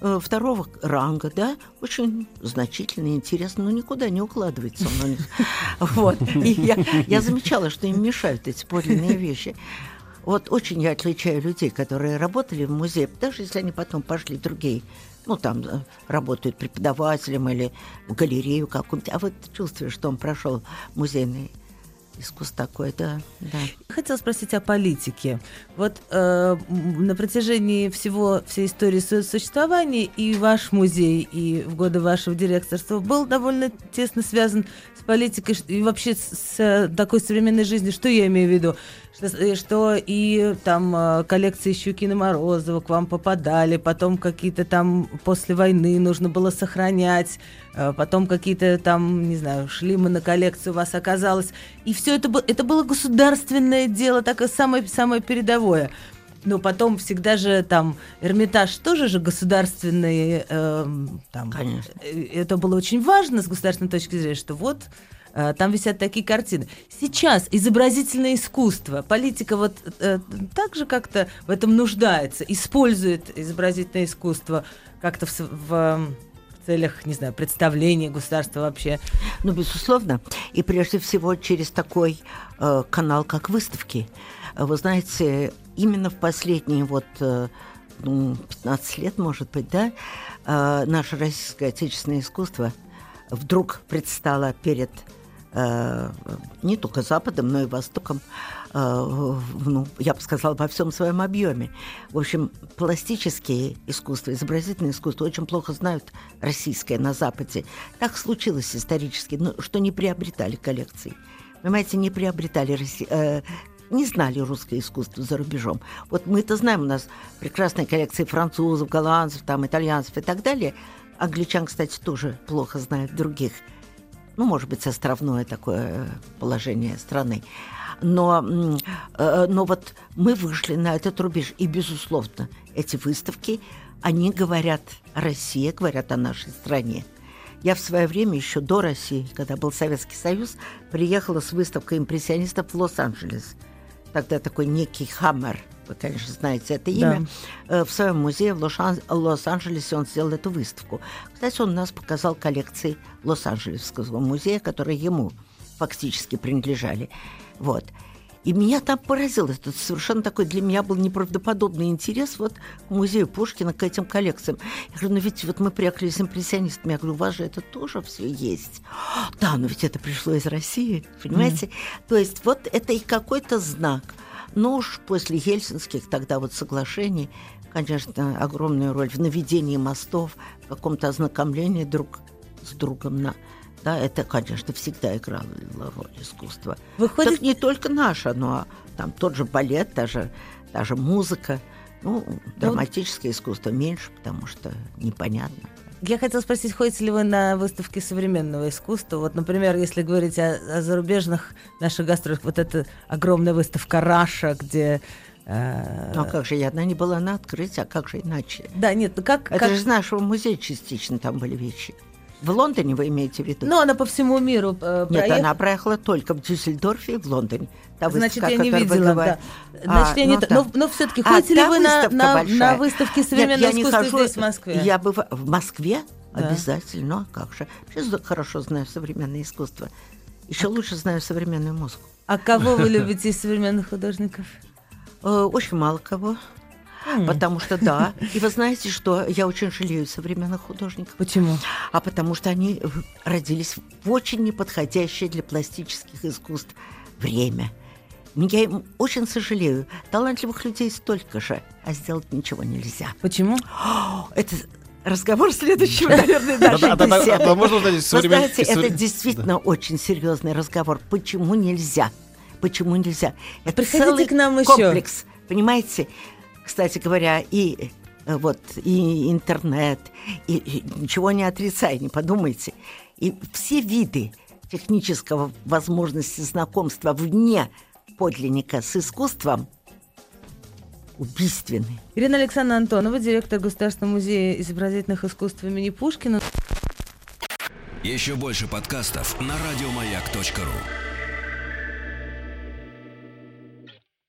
[0.00, 5.28] э, второго ранга, да, очень значительный, интересный, но никуда не укладывается он у них.
[5.80, 6.16] Вот.
[6.34, 6.76] И я,
[7.06, 9.54] я замечала, что им мешают эти подлинные вещи.
[10.24, 14.40] Вот очень я отличаю людей, которые работали в музее, даже если они потом пошли в
[14.40, 14.80] другие
[15.26, 17.72] ну, там э, работает преподавателем или
[18.08, 20.62] в галерею какую-нибудь, а вот чувствуешь, что он прошел
[20.94, 21.50] музейный
[22.18, 23.58] искусство такое, да, да.
[23.88, 25.40] Хотела спросить о политике.
[25.76, 32.34] Вот э, на протяжении всего всей истории существования и ваш музей, и в годы вашего
[32.34, 34.66] директорства был довольно тесно связан
[34.98, 37.92] с политикой и вообще с, с такой современной жизнью.
[37.92, 38.76] Что я имею в виду?
[39.14, 45.08] Что, э, что и там э, коллекции Щукина Морозова к вам попадали, потом какие-то там
[45.22, 47.38] после войны нужно было сохранять,
[47.74, 51.50] э, потом какие-то там, не знаю, шли мы на коллекцию, у вас оказалось.
[51.84, 55.90] И все это, это было государственное дело, такое самое, самое передовое.
[56.44, 60.44] Но потом всегда же там Эрмитаж тоже же государственный.
[60.48, 60.86] Э,
[61.30, 61.94] там, Конечно.
[62.02, 64.78] Это было очень важно с государственной точки зрения, что вот
[65.34, 66.68] там висят такие картины.
[67.00, 70.20] Сейчас изобразительное искусство, политика вот э,
[70.54, 74.64] так же как-то в этом нуждается, использует изобразительное искусство
[75.00, 76.08] как-то в, в,
[76.66, 79.00] целях, не знаю, представления государства вообще.
[79.42, 80.20] Ну, безусловно.
[80.52, 82.20] И прежде всего через такой
[82.60, 84.08] э, канал, как выставки.
[84.56, 87.48] Вы знаете, именно в последние вот э,
[88.02, 89.92] 15 лет, может быть, да,
[90.46, 92.72] э, наше российское отечественное искусство
[93.30, 95.13] вдруг предстало перед Э,
[96.62, 98.20] не только Западом, но и Востоком,
[98.72, 98.78] э,
[99.64, 101.70] ну, я бы сказала, во всем своем объеме.
[102.10, 107.64] В общем, пластические искусства, изобразительное искусство очень плохо знают российское на Западе.
[108.00, 111.14] Так случилось исторически, ну, что не приобретали коллекции.
[111.62, 112.78] Понимаете, не приобретали
[113.08, 113.42] э,
[113.90, 115.80] не знали русское искусство за рубежом.
[116.10, 117.06] Вот мы это знаем, у нас
[117.38, 120.74] прекрасные коллекции французов, голландцев, там, итальянцев и так далее.
[121.16, 123.52] Англичан, кстати, тоже плохо знают других
[124.36, 126.06] ну, может быть, островное такое э,
[126.38, 127.42] положение страны.
[128.02, 128.44] Но,
[129.16, 133.60] э, но вот мы вышли на этот рубеж, и, безусловно, эти выставки,
[134.02, 134.82] они говорят
[135.14, 137.04] о России, говорят о нашей стране.
[137.62, 140.56] Я в свое время, еще до России, когда был Советский Союз,
[140.90, 143.54] приехала с выставкой импрессионистов в Лос-Анджелес.
[144.12, 145.58] Тогда такой некий Хаммер–
[145.88, 147.26] вы, конечно, знаете это имя,
[147.68, 147.80] да.
[147.80, 148.62] Э, в своем музее в
[149.08, 151.00] Лос-Анджелесе он сделал эту выставку.
[151.32, 155.32] Кстати, он нас показал коллекции Лос-Анджелесского музея, которые ему
[155.78, 157.10] фактически принадлежали.
[157.58, 157.84] Вот.
[158.44, 162.52] И меня там поразил этот совершенно такой для меня был неправдоподобный интерес вот
[162.88, 164.58] к музею Пушкина, к этим коллекциям.
[164.90, 167.62] Я говорю, ну ведь вот мы приехали с импрессионистами, я говорю, у вас же это
[167.62, 168.82] тоже все есть.
[169.40, 171.66] Да, но ведь это пришло из России, понимаете?
[171.66, 171.72] Mm.
[172.06, 174.02] То есть вот это и какой-то знак–
[174.54, 177.28] но уж после Хельсинских тогда вот соглашений,
[177.72, 182.20] конечно, огромную роль в наведении мостов, в каком-то ознакомлении друг
[182.62, 183.34] с другом на
[183.84, 185.44] да, это, конечно, всегда играло
[185.94, 186.78] роль искусства.
[186.96, 187.32] Выходит...
[187.32, 190.32] Так не только наше, но там тот же балет, даже,
[190.72, 191.60] даже музыка.
[192.02, 195.68] Ну, ну драматическое искусство меньше, потому что непонятно.
[196.06, 199.18] Я хотела спросить, ходите ли вы на выставки современного искусства?
[199.18, 205.00] Вот, например, если говорить о, о зарубежных наших гастролях, вот эта огромная выставка «Раша», где
[205.46, 205.52] ну,
[206.22, 208.64] а как же, я одна не была на открытии, а как же иначе?
[208.74, 209.50] Да, нет, ну как...
[209.50, 209.68] Это как...
[209.68, 211.94] же из нашего музея частично там были вещи.
[212.40, 213.66] В Лондоне вы имеете в виду?
[213.66, 217.68] Ну, она по всему миру э, Нет, она проехала только в Дюссельдорфе и в Лондоне.
[218.04, 219.38] Та Значит, выставка, я не видела, да.
[219.84, 220.34] Значит, а, я не...
[220.34, 220.46] Ну, да.
[220.50, 224.18] но, но все-таки а, ходите ли вы на, на, на выставке современного Нет, искусства хожу,
[224.18, 224.80] здесь, в Москве?
[224.82, 226.02] Я бы в Москве
[226.32, 226.48] да.
[226.48, 227.66] обязательно, ну а как же.
[227.92, 229.88] Сейчас хорошо знаю современное искусство.
[230.48, 230.70] Еще а...
[230.70, 232.04] лучше знаю современную музыку.
[232.26, 234.46] А кого вы любите из современных художников?
[235.22, 236.36] Э, очень мало кого.
[237.26, 238.14] Потому что да.
[238.34, 241.14] И вы знаете, что я очень жалею современных художников.
[241.16, 241.58] Почему?
[241.92, 242.80] А потому что они
[243.24, 246.74] родились в очень неподходящее для пластических искусств
[247.18, 247.70] время.
[248.36, 249.86] Я им очень сожалею.
[250.10, 253.08] Талантливых людей столько же, а сделать ничего нельзя.
[253.20, 253.56] Почему?
[254.34, 254.56] Это
[255.04, 257.54] разговор следующего, наверное, нашей беседы.
[258.16, 260.98] Вы знаете, это действительно очень серьезный разговор.
[261.10, 262.10] Почему нельзя?
[262.60, 263.34] Почему нельзя?
[263.64, 265.26] Это целый к нам комплекс.
[265.46, 266.08] Понимаете?
[266.64, 267.90] кстати говоря, и
[268.26, 270.00] э, вот и интернет,
[270.46, 272.72] и, и ничего не отрицай, не подумайте.
[273.18, 274.32] И все виды
[274.70, 277.70] технического возможности знакомства вне
[278.16, 279.66] подлинника с искусством
[281.18, 281.98] убийственны.
[282.14, 286.40] Ирина Александровна Антонова, директор Государственного музея изобразительных искусств имени Пушкина.
[288.02, 291.13] Еще больше подкастов на радиомаяк.ру